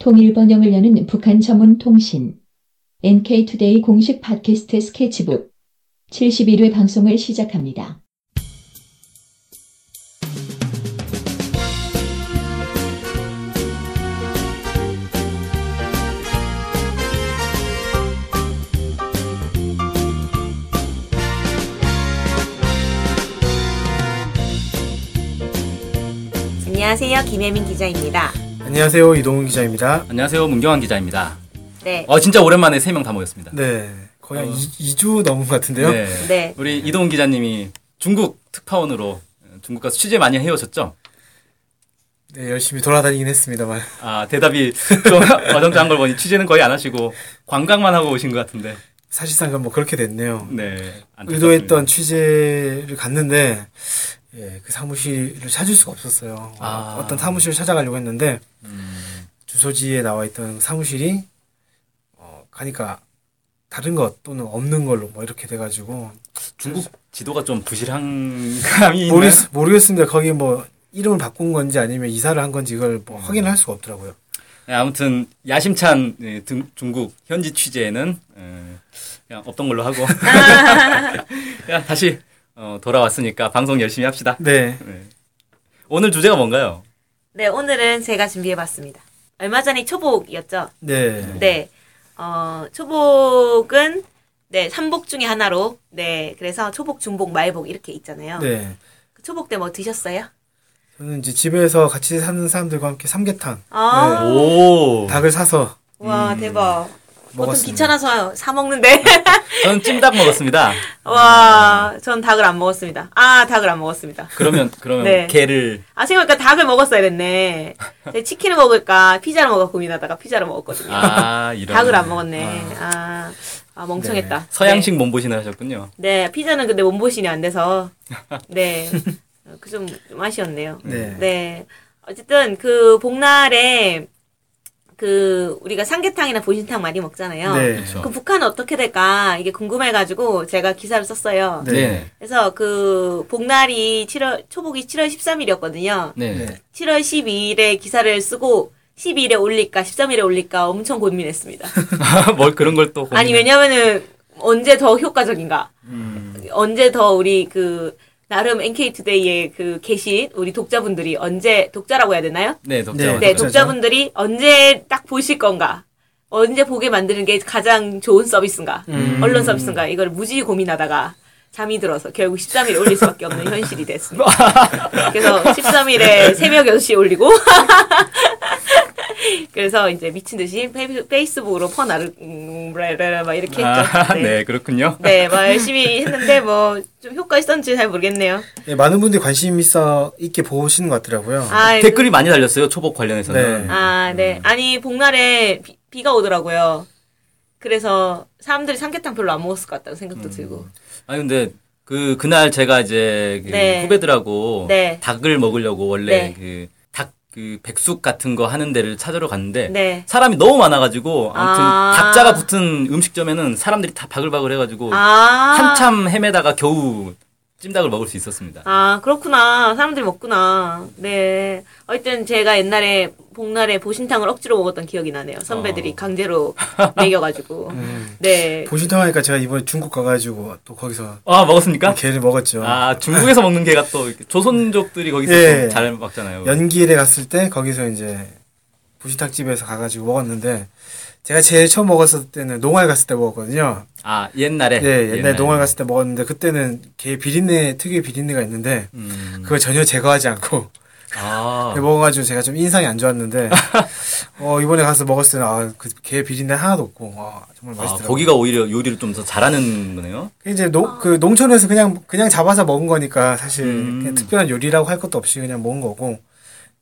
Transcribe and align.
통일 0.00 0.32
번영을 0.32 0.72
여는 0.72 1.04
북한 1.04 1.40
전문 1.40 1.76
통신 1.76 2.40
NK투데이 3.02 3.82
공식 3.82 4.22
팟캐스트 4.22 4.80
스케치북 4.80 5.52
71회 6.10 6.72
방송을 6.72 7.18
시작합니다. 7.18 8.00
안녕하세요. 26.66 27.24
김혜민 27.26 27.66
기자입니다. 27.66 28.49
안녕하세요 28.70 29.16
이동훈 29.16 29.46
기자입니다. 29.46 30.06
안녕하세요. 30.08 30.46
문경환 30.46 30.78
기자입니다. 30.80 31.36
네. 31.82 32.04
어, 32.06 32.20
진짜 32.20 32.40
오랜만에 32.40 32.78
세 32.78 32.92
명 32.92 33.02
다 33.02 33.12
모였습니다. 33.12 33.50
네 33.52 33.90
거의 34.20 34.42
어. 34.42 34.44
한 34.44 34.52
2, 34.78 34.94
주 34.94 35.22
넘은 35.26 35.46
것 35.46 35.54
같은데요. 35.60 35.90
네. 35.90 36.06
네. 36.28 36.54
우리 36.56 36.78
이동훈 36.78 37.08
기자님이 37.08 37.70
중국 37.98 38.40
특파원으로 38.52 39.20
중국 39.62 39.80
가서 39.82 39.96
취재 39.96 40.18
많이 40.18 40.38
해오셨죠? 40.38 40.94
네, 42.34 42.48
열심히 42.50 42.80
돌아다니긴 42.80 43.26
했습니다만 43.26 43.80
아, 44.02 44.26
대답이 44.30 44.72
좀 44.72 45.20
어정쩡한 45.56 45.88
걸 45.88 45.98
보니 45.98 46.16
취재는 46.16 46.46
거의 46.46 46.62
안 46.62 46.70
하시고 46.70 47.12
관광만 47.46 47.92
하고 47.94 48.10
오신 48.10 48.30
것 48.30 48.38
같은데. 48.38 48.76
사실상 49.10 49.50
뭐 49.60 49.72
그렇게 49.72 49.96
됐네요. 49.96 50.46
네. 50.52 50.76
안타깝습니다. 51.16 51.32
의도했던 51.32 51.86
취재를 51.86 52.94
갔는데 52.96 53.66
예, 54.36 54.60
그 54.64 54.72
사무실을 54.72 55.48
찾을 55.48 55.74
수가 55.74 55.92
없었어요. 55.92 56.54
아. 56.60 56.96
어떤 57.00 57.18
사무실을 57.18 57.52
찾아가려고 57.54 57.96
했는데 57.96 58.38
음, 58.64 59.26
주소지에 59.46 60.02
나와 60.02 60.24
있던 60.26 60.60
사무실이 60.60 61.24
어, 62.16 62.44
가니까 62.50 63.00
다른 63.68 63.94
것 63.94 64.22
또는 64.22 64.46
없는 64.46 64.84
걸로 64.84 65.08
뭐 65.08 65.22
이렇게 65.24 65.46
돼가지고 65.46 66.12
중국 66.58 66.90
지도가 67.12 67.44
좀 67.44 67.62
부실한 67.62 68.60
감이 68.62 69.00
있나요? 69.02 69.14
모르겠, 69.14 69.34
모르겠습니다. 69.52 70.06
거기 70.06 70.32
뭐 70.32 70.64
이름을 70.92 71.18
바꾼 71.18 71.52
건지 71.52 71.78
아니면 71.78 72.08
이사를 72.10 72.40
한 72.40 72.52
건지 72.52 72.74
이걸 72.74 73.02
뭐 73.04 73.18
확인을 73.20 73.48
할 73.50 73.56
수가 73.56 73.72
없더라고요. 73.74 74.14
네, 74.66 74.74
아무튼 74.74 75.26
야심찬 75.48 76.16
네, 76.18 76.40
등- 76.44 76.70
중국 76.76 77.14
현지 77.26 77.52
취재는 77.52 78.18
에, 78.36 78.42
그냥 79.26 79.42
없던 79.44 79.68
걸로 79.68 79.84
하고 79.84 80.06
그냥 81.66 81.84
다시 81.84 82.18
어, 82.62 82.78
돌아왔으니까 82.82 83.50
방송 83.50 83.80
열심히 83.80 84.04
합시다. 84.04 84.36
네. 84.38 84.76
네. 84.84 85.02
오늘 85.88 86.12
주제가 86.12 86.36
뭔가요? 86.36 86.82
네, 87.32 87.46
오늘은 87.46 88.02
제가 88.02 88.28
준비해봤습니다. 88.28 89.00
얼마 89.38 89.62
전에 89.62 89.86
초복이었죠? 89.86 90.68
네. 90.80 91.22
네. 91.38 91.70
어, 92.18 92.66
초복은, 92.70 94.04
네, 94.48 94.68
삼복 94.68 95.06
중에 95.08 95.24
하나로, 95.24 95.78
네, 95.88 96.34
그래서 96.38 96.70
초복, 96.70 97.00
중복, 97.00 97.32
말복 97.32 97.70
이렇게 97.70 97.92
있잖아요. 97.92 98.40
네. 98.40 98.76
그 99.14 99.22
초복 99.22 99.48
때 99.48 99.56
뭐 99.56 99.72
드셨어요? 99.72 100.24
저는 100.98 101.20
이제 101.20 101.32
집에서 101.32 101.88
같이 101.88 102.18
사는 102.20 102.46
사람들과 102.46 102.88
함께 102.88 103.08
삼계탕, 103.08 103.62
아, 103.70 104.24
오. 104.34 105.06
닭을 105.06 105.30
사서 105.32 105.78
와, 105.98 106.36
대박. 106.36 106.90
보통 107.30 107.46
먹었습니다. 107.46 107.70
귀찮아서 107.72 108.34
사 108.34 108.52
먹는데. 108.52 109.02
저는 109.64 109.82
찜닭 109.82 110.16
먹었습니다. 110.16 110.72
와, 111.04 111.94
전 112.02 112.20
닭을 112.20 112.44
안 112.44 112.58
먹었습니다. 112.58 113.10
아, 113.14 113.46
닭을 113.46 113.68
안 113.68 113.78
먹었습니다. 113.78 114.28
그러면 114.34 114.70
그러면 114.80 115.04
네. 115.04 115.26
게를 115.26 115.82
아, 115.94 116.06
생각해보니까 116.06 116.42
닭을 116.42 116.64
먹었어야 116.66 117.00
됐네. 117.02 117.74
제가 118.12 118.24
치킨을 118.24 118.56
먹을까, 118.56 119.18
피자를 119.20 119.48
먹을까 119.50 119.70
고민하다가 119.70 120.16
피자를 120.16 120.46
먹었거든요. 120.46 120.88
아 120.94 121.52
이런 121.54 121.74
닭을 121.76 121.94
안 121.94 122.08
먹었네. 122.08 122.62
아, 122.80 123.32
아 123.74 123.86
멍청했다. 123.86 124.46
서양식 124.50 124.94
몸보신을 124.96 125.38
하셨군요. 125.38 125.90
네. 125.96 126.24
네, 126.24 126.32
피자는 126.32 126.66
근데 126.66 126.82
몸보신이 126.82 127.28
안 127.28 127.40
돼서 127.40 127.90
네, 128.48 128.90
그 129.60 129.70
좀 129.70 129.86
아쉬웠네요. 130.18 130.78
네. 130.84 131.16
네, 131.18 131.66
어쨌든 132.06 132.56
그 132.56 132.98
복날에 132.98 134.06
그 135.00 135.56
우리가 135.62 135.82
삼계탕이나 135.86 136.42
보신탕 136.42 136.82
많이 136.82 137.00
먹잖아요. 137.00 137.56
네. 137.56 137.74
그렇죠. 137.76 138.02
그 138.02 138.10
북한은 138.10 138.46
어떻게 138.46 138.76
될까 138.76 139.38
이게 139.38 139.50
궁금해가지고 139.50 140.44
제가 140.46 140.74
기사를 140.74 141.02
썼어요. 141.06 141.62
네. 141.64 141.72
네. 141.72 142.06
그래서 142.18 142.52
그 142.52 143.24
복날이 143.30 144.04
7월 144.06 144.42
초복이 144.50 144.82
7월 144.86 145.06
13일이었거든요. 145.08 146.12
네. 146.16 146.34
네. 146.34 146.46
7월 146.74 147.00
12일에 147.00 147.80
기사를 147.80 148.20
쓰고 148.20 148.74
12일에 148.98 149.40
올릴까 149.40 149.84
13일에 149.84 150.22
올릴까 150.22 150.68
엄청 150.68 151.00
고민했습니다. 151.00 151.66
뭘 152.36 152.54
그런 152.54 152.74
걸 152.74 152.92
또 152.92 153.08
아니 153.12 153.32
왜냐면은 153.32 154.04
언제 154.38 154.76
더 154.76 154.98
효과적인가? 154.98 155.70
음. 155.84 156.34
언제 156.50 156.92
더 156.92 157.12
우리 157.14 157.46
그 157.46 157.96
나름 158.30 158.60
NK투데이에 158.60 159.50
그 159.56 159.80
계신 159.82 160.30
우리 160.36 160.52
독자분들이 160.52 161.16
언제 161.16 161.68
독자라고 161.72 162.14
해야 162.14 162.22
되나요? 162.22 162.54
네, 162.62 162.84
독자. 162.84 163.04
네, 163.04 163.12
네, 163.18 163.26
독자죠. 163.32 163.42
독자분들이 163.42 164.12
언제 164.14 164.84
딱 164.88 165.04
보실 165.04 165.36
건가? 165.36 165.82
언제 166.28 166.62
보게 166.62 166.90
만드는 166.90 167.24
게 167.24 167.40
가장 167.40 168.00
좋은 168.00 168.24
서비스인가? 168.24 168.84
음. 168.88 169.18
언론 169.20 169.42
서비스인가? 169.42 169.88
이걸 169.88 170.10
무지 170.10 170.42
고민하다가 170.42 171.16
잠이 171.50 171.80
들어서 171.80 172.12
결국 172.12 172.36
13일에 172.36 172.78
올릴 172.80 172.96
수밖에 172.96 173.24
없는 173.24 173.50
현실이 173.52 173.84
됐습니다. 173.84 174.30
그래서 175.10 175.42
13일에 175.42 176.32
새벽 176.36 176.66
6시에 176.66 176.96
올리고 176.96 177.28
그래서 179.52 179.90
이제 179.90 180.10
미친 180.10 180.38
듯이 180.38 180.70
페이- 180.72 181.06
페이스북으로 181.08 181.68
퍼나르 181.70 182.10
음, 182.20 182.72
막 182.72 183.34
이렇게 183.34 183.62
했죠. 183.64 183.98
아, 183.98 184.14
네. 184.14 184.44
그렇군요. 184.44 184.96
네, 185.00 185.28
뭐 185.28 185.38
열심히 185.38 186.00
했는데 186.00 186.40
뭐 186.40 186.78
좀 187.00 187.14
효과 187.16 187.38
있었는지 187.38 187.76
잘 187.76 187.88
모르겠네요. 187.88 188.42
네, 188.66 188.74
많은 188.74 189.00
분들이 189.00 189.22
관심 189.22 189.58
있어 189.58 190.12
있게 190.18 190.42
보시는 190.42 190.90
것 190.90 191.02
같더라고요. 191.02 191.48
아, 191.50 191.80
댓글이 191.80 192.10
많이 192.10 192.28
달렸어요. 192.28 192.68
초복 192.68 192.94
관련해서는. 192.94 193.66
네. 193.66 193.72
아, 193.72 194.12
네. 194.14 194.38
아니 194.42 194.80
복날에 194.80 195.62
비, 195.90 196.02
가 196.02 196.12
오더라고요. 196.14 196.86
그래서 197.58 198.26
사람들이 198.40 198.76
삼계탕 198.76 199.14
별로 199.14 199.32
안 199.32 199.40
먹었을 199.42 199.66
것 199.66 199.76
같다는 199.76 199.96
생각도 199.96 200.28
음. 200.28 200.30
들고. 200.30 200.66
아니 201.06 201.20
근데 201.20 201.52
그 201.84 202.16
그날 202.18 202.50
제가 202.50 202.80
이제 202.80 203.42
그 203.44 203.50
네. 203.50 203.82
후배들하고 203.82 204.66
네. 204.68 204.98
닭을 205.00 205.38
먹으려고 205.38 205.88
원래 205.88 206.34
네. 206.34 206.34
그닭 206.34 206.70
그 207.32 207.58
백숙 207.62 208.02
같은 208.02 208.34
거 208.34 208.46
하는 208.48 208.72
데를 208.72 208.96
찾으러 208.96 209.28
갔는데 209.28 209.68
네. 209.68 210.02
사람이 210.06 210.36
너무 210.36 210.58
많아가지고 210.58 211.32
아무튼 211.34 211.64
아. 211.64 211.92
닭자가 211.96 212.34
붙은 212.34 212.88
음식점에는 212.90 213.54
사람들이 213.54 213.94
다 213.94 214.08
바글바글 214.10 214.50
해가지고 214.52 214.92
아. 214.92 214.98
한참 215.56 216.08
헤매다가 216.08 216.56
겨우 216.56 217.14
찜닭을 217.60 217.90
먹을 217.90 218.08
수 218.08 218.16
있었습니다. 218.16 218.62
아, 218.64 219.00
그렇구나. 219.02 219.74
사람들이 219.74 220.02
먹구나. 220.04 220.86
네. 220.96 221.62
어쨌든 221.86 222.24
제가 222.24 222.58
옛날에 222.58 223.12
복날에 223.34 223.78
보신탕을 223.78 224.28
억지로 224.30 224.56
먹었던 224.58 224.86
기억이 224.86 225.12
나네요. 225.12 225.40
선배들이 225.40 225.90
어. 225.90 225.94
강제로 225.94 226.54
먹여가지고. 226.96 227.68
음. 227.70 228.16
네. 228.18 228.64
보신탕 228.64 228.98
하니까 229.02 229.20
제가 229.20 229.38
이번에 229.38 229.66
중국 229.66 229.90
가가지고 229.92 230.56
또 230.64 230.74
거기서 230.74 231.18
아 231.26 231.44
먹었습니까? 231.44 231.94
게를 231.94 232.20
먹었죠. 232.20 232.64
아 232.64 232.98
중국에서 232.98 233.42
먹는 233.42 233.64
게가 233.64 233.84
또 233.92 234.10
조선족들이 234.28 235.10
거기서 235.10 235.32
예. 235.34 235.60
좀잘 235.62 235.92
먹잖아요. 235.92 236.46
연기일에 236.46 236.94
갔을 236.96 237.28
때 237.28 237.50
거기서 237.50 237.88
이제 237.88 238.26
보신탕 239.00 239.32
집에서 239.32 239.66
가가지고 239.66 240.06
먹었는데 240.06 240.66
제가 241.24 241.42
제일 241.42 241.68
처음 241.68 241.88
먹었을 241.88 242.26
때는 242.32 242.60
농활 242.60 242.88
갔을 242.88 243.06
때 243.06 243.14
먹었거든요. 243.14 243.84
아 244.02 244.28
옛날에 244.36 244.80
네, 244.80 245.10
옛날 245.18 245.36
농활 245.36 245.58
갔을 245.58 245.76
때 245.76 245.84
먹었는데 245.84 246.24
그때는 246.24 246.82
게 246.96 247.18
비린내 247.18 247.76
특유의 247.76 248.02
비린내가 248.02 248.40
있는데 248.42 248.88
음. 248.94 249.40
그걸 249.42 249.58
전혀 249.58 249.84
제거하지 249.84 250.28
않고 250.28 250.70
아 251.18 251.74
먹어가지고 251.78 252.24
제가 252.24 252.40
좀 252.42 252.56
인상이 252.56 252.86
안 252.86 252.96
좋았는데 252.98 253.50
어 254.40 254.60
이번에 254.60 254.82
가서 254.82 255.04
먹었을 255.04 255.40
때는 255.40 255.46
아그게 255.46 256.22
비린내 256.22 256.54
하나도 256.54 256.82
없고 256.84 257.14
와 257.16 257.46
정말 257.58 257.74
아, 257.78 257.82
맛있더라고요. 257.82 258.08
거기가 258.08 258.32
오히려 258.34 258.70
요리를 258.70 258.98
좀 258.98 259.12
더 259.12 259.24
잘하는 259.24 259.96
거네요. 259.96 260.30
이제 260.46 260.68
농, 260.68 260.98
그 261.00 261.18
농촌에서 261.20 261.68
그냥 261.68 261.98
그냥 262.06 262.28
잡아서 262.28 262.64
먹은 262.64 262.86
거니까 262.86 263.36
사실 263.36 263.64
음. 263.66 263.98
그냥 263.98 264.14
특별한 264.14 264.48
요리라고 264.48 264.88
할 264.88 264.98
것도 265.00 265.18
없이 265.18 265.40
그냥 265.40 265.62
먹은 265.62 265.80
거고 265.80 266.18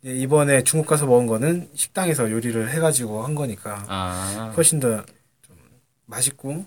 이번에 0.04 0.62
중국 0.62 0.86
가서 0.86 1.06
먹은 1.06 1.26
거는 1.26 1.68
식당에서 1.74 2.30
요리를 2.30 2.70
해가지고 2.70 3.24
한 3.24 3.34
거니까 3.34 3.84
아, 3.88 4.52
훨씬 4.56 4.78
더 4.78 5.02
좀 5.46 5.56
맛있고 6.06 6.64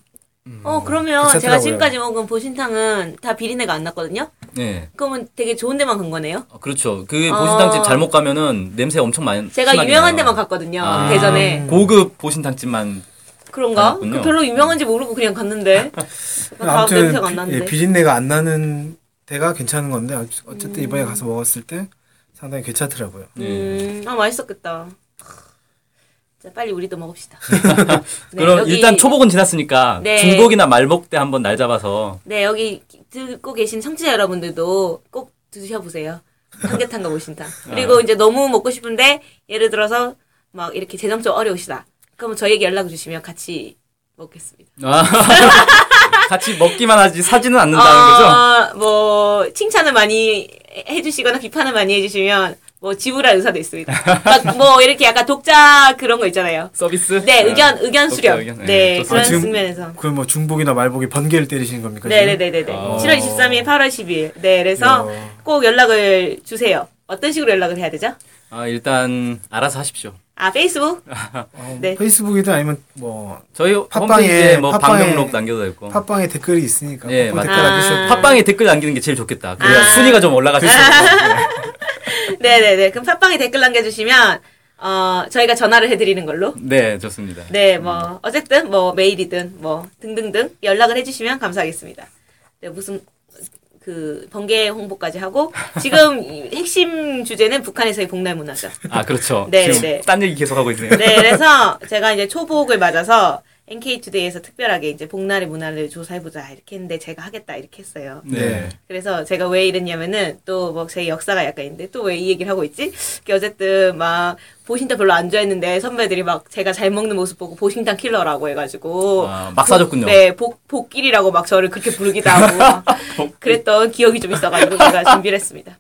어, 0.63 0.83
그러면 0.83 1.23
제가 1.27 1.31
괜찮더라고요. 1.31 1.61
지금까지 1.61 1.97
먹은 1.99 2.25
보신탕은 2.25 3.17
다 3.21 3.35
비린내가 3.35 3.73
안 3.73 3.83
났거든요? 3.85 4.29
네. 4.53 4.89
그러면 4.95 5.27
되게 5.35 5.55
좋은 5.55 5.77
데만 5.77 5.97
간 5.99 6.09
거네요? 6.09 6.45
어, 6.49 6.59
그렇죠. 6.59 7.05
그 7.07 7.29
아. 7.31 7.39
보신탕집 7.39 7.83
잘못 7.83 8.09
가면 8.09 8.75
냄새 8.75 8.99
엄청 8.99 9.23
많이. 9.23 9.51
제가 9.51 9.71
심하게 9.71 9.89
유명한 9.89 10.15
나요. 10.15 10.17
데만 10.23 10.35
갔거든요. 10.35 10.83
아. 10.83 11.09
대전에. 11.09 11.67
고급 11.69 12.17
보신탕집만. 12.17 13.03
그런가? 13.51 13.97
그 13.99 14.21
별로 14.21 14.45
유명한지 14.45 14.85
모르고 14.85 15.13
그냥 15.13 15.33
갔는데. 15.35 15.91
다 16.57 16.79
아무튼 16.79 17.01
냄새가 17.03 17.27
안 17.27 17.35
나는데. 17.35 17.59
예, 17.59 17.65
비린내가 17.65 18.13
안 18.13 18.27
나는 18.27 18.97
데가 19.27 19.53
괜찮은 19.53 19.91
건데 19.91 20.15
어- 20.15 20.25
어쨌든 20.47 20.75
음. 20.77 20.83
이번에 20.83 21.03
가서 21.05 21.25
먹었을 21.25 21.61
때 21.63 21.87
상당히 22.33 22.63
괜찮더라고요. 22.63 23.25
네. 23.35 23.45
음, 23.45 24.03
아, 24.07 24.15
맛있었겠다. 24.15 24.87
자, 26.41 26.49
빨리 26.53 26.71
우리도 26.71 26.97
먹읍시다. 26.97 27.38
네, 28.33 28.43
그럼 28.43 28.59
여기- 28.59 28.73
일단 28.73 28.97
초복은 28.97 29.29
지났으니까 29.29 29.99
네. 30.03 30.17
중복이나 30.17 30.65
말복 30.65 31.09
때 31.09 31.17
한번 31.17 31.43
날 31.43 31.55
잡아서 31.55 32.19
네, 32.23 32.43
여기 32.43 32.81
듣고 33.11 33.53
계신 33.53 33.79
청취자 33.79 34.11
여러분들도 34.13 35.03
꼭 35.11 35.33
드셔보세요. 35.51 36.21
삼계탕과 36.61 37.09
보신탕. 37.09 37.47
그리고 37.69 37.99
이제 38.01 38.15
너무 38.15 38.47
먹고 38.49 38.71
싶은데, 38.71 39.21
예를 39.49 39.69
들어서, 39.69 40.15
막 40.51 40.75
이렇게 40.75 40.97
재정 40.97 41.21
적 41.21 41.33
어려우시다. 41.33 41.85
그러면 42.17 42.35
저에게 42.38 42.65
연락 42.65 42.89
주시면 42.89 43.21
같이 43.21 43.77
먹겠습니다. 44.17 44.71
아, 44.83 45.03
같이 46.29 46.55
먹기만 46.57 46.97
하지 46.99 47.21
사지는 47.21 47.57
않는다는 47.59 48.11
거죠? 48.11 48.23
어, 48.25 48.73
뭐, 48.77 49.53
칭찬을 49.53 49.94
많이 49.94 50.47
해주시거나 50.89 51.39
비판을 51.39 51.71
많이 51.73 51.95
해주시면, 51.95 52.55
뭐, 52.81 52.95
지불할 52.95 53.36
의사도 53.36 53.60
있습니다. 53.60 53.94
막 54.25 54.57
뭐, 54.57 54.81
이렇게 54.81 55.06
약간 55.06 55.24
독자 55.28 55.95
그런 56.00 56.19
거 56.19 56.25
있잖아요. 56.25 56.72
서비스? 56.74 57.24
네, 57.24 57.44
아, 57.44 57.45
의견, 57.45 57.78
의견 57.80 58.10
독자 58.10 58.16
수렴. 58.16 58.39
의견? 58.39 58.66
네, 58.66 58.98
좋습니다. 59.04 59.10
그런 59.10 59.22
아, 59.22 59.24
지금 59.24 59.42
측면에서. 59.42 59.94
그럼 59.98 60.16
뭐 60.16 60.25
중복이나 60.25 60.74
말복이 60.74 61.07
번개를 61.10 61.48
때리시는 61.48 61.83
겁니까? 61.83 62.10
지금? 62.10 62.18
네네 62.25 62.38
네 62.38 62.50
네 62.51 62.66
네. 62.66 62.74
아. 62.74 62.98
7월 63.00 63.19
23일, 63.19 63.63
8월 63.66 63.88
10일. 63.89 64.31
네, 64.42 64.63
그래서 64.63 65.13
야. 65.13 65.30
꼭 65.44 65.63
연락을 65.63 66.39
주세요. 66.44 66.88
어떤 67.06 67.31
식으로 67.31 67.51
연락을 67.51 67.78
해야 67.78 67.92
되죠? 67.92 68.16
아, 68.50 68.66
일단 68.66 69.39
알아서 69.51 69.78
하십시오. 69.78 70.13
아, 70.36 70.51
페이스북? 70.51 71.04
어, 71.54 71.78
네. 71.80 71.94
페이스북이든 71.94 72.51
아니면 72.51 72.78
뭐 72.95 73.39
저희 73.54 73.75
팟빵에- 73.75 74.57
뭐 74.60 74.72
방명록 74.80 75.30
남겨도 75.31 75.63
되고. 75.66 75.89
팟빵에 75.89 76.28
댓글이 76.30 76.63
있으니까 76.63 77.12
예, 77.12 77.30
꼭 77.30 77.36
맞아요. 77.36 77.48
댓글 77.48 77.60
아. 77.63 77.69
남기셔도 77.69 78.07
팟빵에 78.07 78.42
댓글 78.42 78.66
남기는 78.66 78.94
게 78.95 79.00
제일 79.01 79.16
좋겠다. 79.18 79.56
그래야 79.57 79.81
아. 79.81 79.83
순위가 79.92 80.19
좀 80.19 80.33
올라갈 80.33 80.62
수. 80.62 80.66
네네네. 82.39 82.92
그럼 82.92 83.06
팟빵에 83.06 83.38
댓글 83.38 83.60
남겨주시면, 83.60 84.39
어, 84.78 85.25
저희가 85.30 85.56
전화를 85.56 85.89
해드리는 85.89 86.25
걸로. 86.25 86.54
네, 86.57 86.98
좋습니다. 86.98 87.44
네, 87.50 87.78
뭐, 87.78 88.19
어쨌든, 88.24 88.69
뭐, 88.69 88.94
메일이든, 88.94 89.56
뭐, 89.57 89.88
등등등 90.00 90.50
연락을 90.63 90.98
해주시면 90.98 91.39
감사하겠습니다. 91.39 92.06
네, 92.62 92.69
무슨, 92.69 93.01
그, 93.80 94.28
번개 94.31 94.69
홍보까지 94.69 95.18
하고, 95.19 95.54
지금 95.81 96.24
이 96.24 96.50
핵심 96.56 97.24
주제는 97.24 97.62
북한에서의 97.63 98.07
복날 98.07 98.36
문화죠. 98.36 98.69
아, 98.89 99.04
그렇죠. 99.04 99.48
네, 99.51 99.72
네. 99.72 100.01
딴 100.01 100.22
얘기 100.22 100.36
계속 100.36 100.57
하고 100.57 100.72
있네요. 100.72 100.89
네, 100.98 101.16
그래서 101.16 101.80
제가 101.88 102.13
이제 102.13 102.28
초복을 102.28 102.78
맞아서 102.78 103.42
NK투데이에서 103.71 104.41
특별하게 104.41 104.89
이제 104.89 105.07
복날의 105.07 105.47
문화를 105.47 105.89
조사해보자 105.89 106.50
이렇게 106.51 106.75
했는데 106.75 107.00
제가 107.00 107.21
하겠다 107.23 107.56
이렇게 107.56 107.81
했어요. 107.81 108.21
네. 108.25 108.68
그래서 108.88 109.23
제가 109.23 109.47
왜 109.47 109.65
이랬냐면은 109.68 110.39
또 110.45 110.73
뭐 110.73 110.88
제 110.88 111.07
역사가 111.07 111.45
약간 111.45 111.65
있는데 111.65 111.89
또 111.89 112.03
왜 112.03 112.18
이 112.18 112.29
얘기를 112.29 112.51
하고 112.51 112.63
있지? 112.65 112.91
그 113.25 113.33
어쨌든 113.33 113.97
막 113.97 114.35
보신탕 114.65 114.97
별로 114.97 115.13
안 115.13 115.29
좋아했는데 115.29 115.79
선배들이 115.79 116.23
막 116.23 116.50
제가 116.51 116.73
잘 116.73 116.91
먹는 116.91 117.15
모습 117.15 117.38
보고 117.38 117.56
보신탕 117.56 117.97
킬러라고 117.97 118.50
해가지고 118.50 119.27
아, 119.27 119.51
막 119.56 119.68
사줬군요. 119.68 120.06
네, 120.06 120.35
복 120.35 120.68
복길이라고 120.68 121.31
막 121.31 121.47
저를 121.47 121.69
그렇게 121.69 121.91
부르기도 121.91 122.29
하고 122.29 122.57
막 122.57 122.85
그랬던 123.39 123.91
기억이 123.91 124.19
좀 124.19 124.31
있어가지고 124.33 124.77
제가 124.77 125.03
준비를 125.13 125.38
했습니다. 125.38 125.77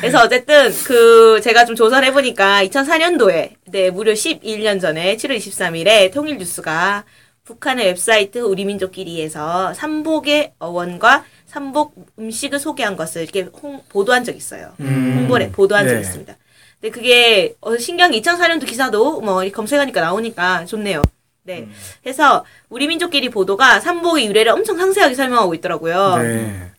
그래서 0.00 0.18
어쨌든 0.22 0.72
그 0.84 1.40
제가 1.40 1.64
좀 1.64 1.76
조사를 1.76 2.06
해보니까 2.08 2.64
2004년도에 2.64 3.50
네 3.66 3.90
무려 3.90 4.12
11년 4.12 4.80
전에 4.80 5.16
7월 5.16 5.36
23일에 5.38 6.12
통일뉴스가 6.12 7.04
북한의 7.44 7.86
웹사이트 7.86 8.38
우리민족끼리에서 8.38 9.74
삼복의 9.74 10.54
어원과 10.58 11.24
삼복 11.46 11.94
음식을 12.18 12.60
소개한 12.60 12.96
것을 12.96 13.22
이렇게 13.22 13.42
홍, 13.62 13.82
보도한 13.88 14.24
적이 14.24 14.38
있어요. 14.38 14.72
홍보를 14.78 15.50
보도한 15.50 15.86
적이 15.86 16.00
네. 16.00 16.00
있습니다. 16.02 16.36
근데 16.80 16.90
그게 16.90 17.54
어, 17.60 17.76
신기한 17.76 18.12
게 18.12 18.20
2004년도 18.20 18.66
기사도 18.66 19.20
뭐 19.20 19.48
검색하니까 19.48 20.00
나오니까 20.00 20.66
좋네요. 20.66 21.02
네. 21.44 21.68
그래서 22.02 22.44
우리 22.68 22.86
민족끼리 22.86 23.28
보도가 23.28 23.80
삼복의 23.80 24.26
유래를 24.26 24.52
엄청 24.52 24.78
상세하게 24.78 25.14
설명하고 25.14 25.54
있더라고요. 25.54 26.18
네. 26.18 26.70